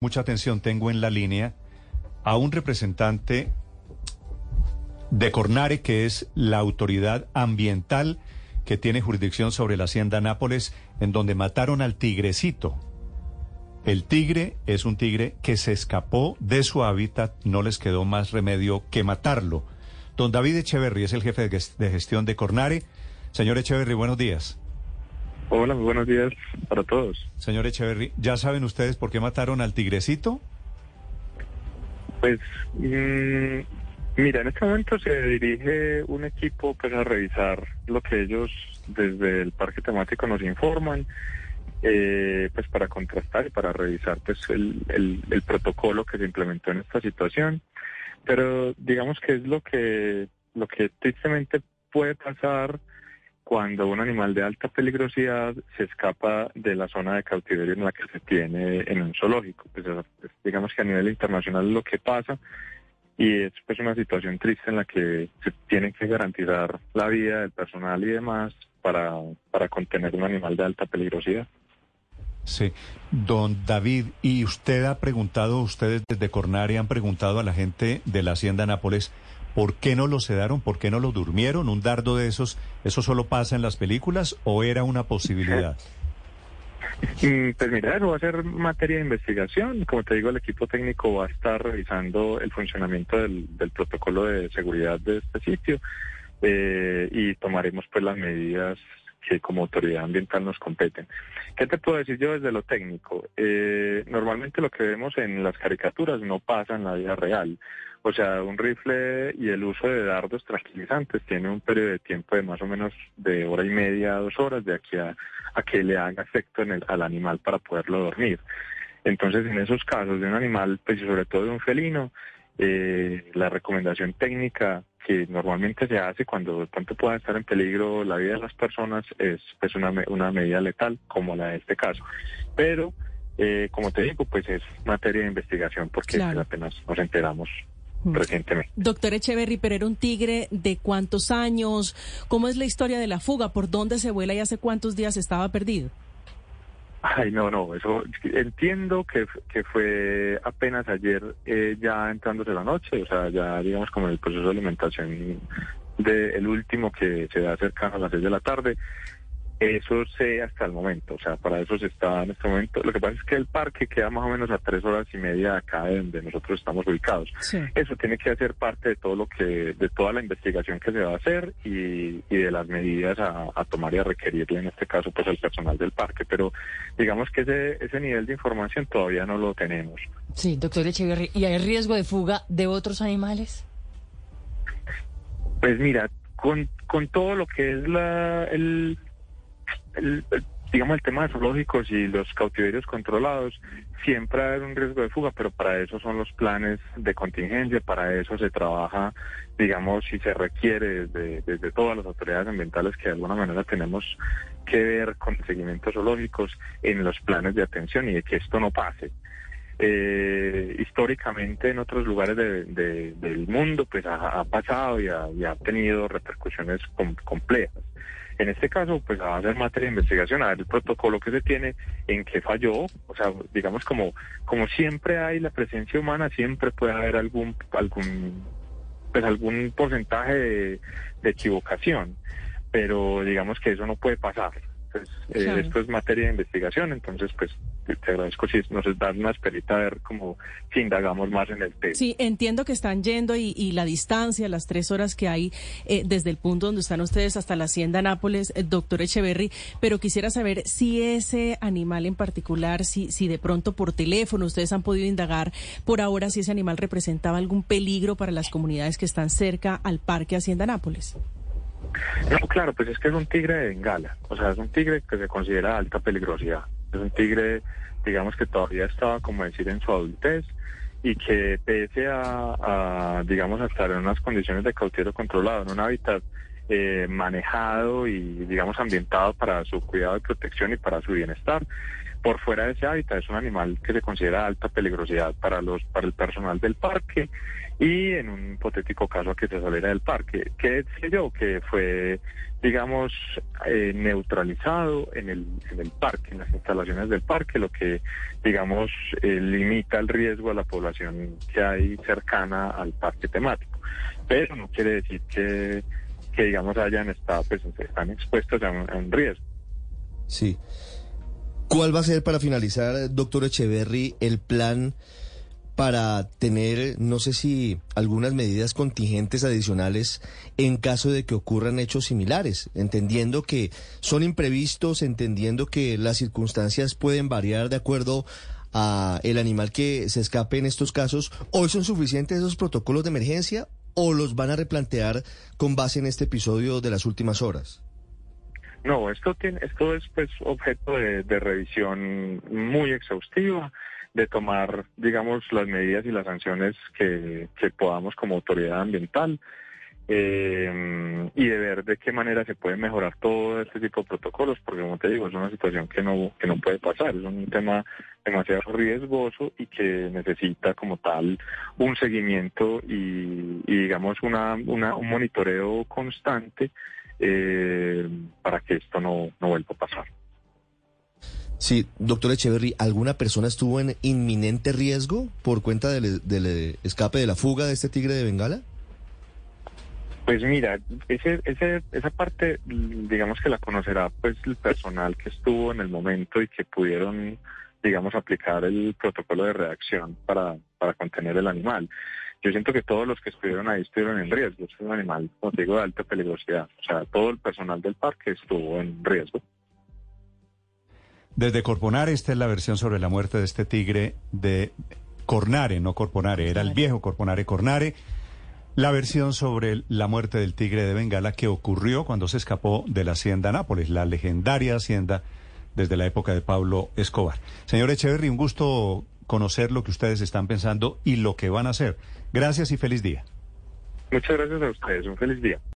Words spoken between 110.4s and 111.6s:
tranquilizantes tiene un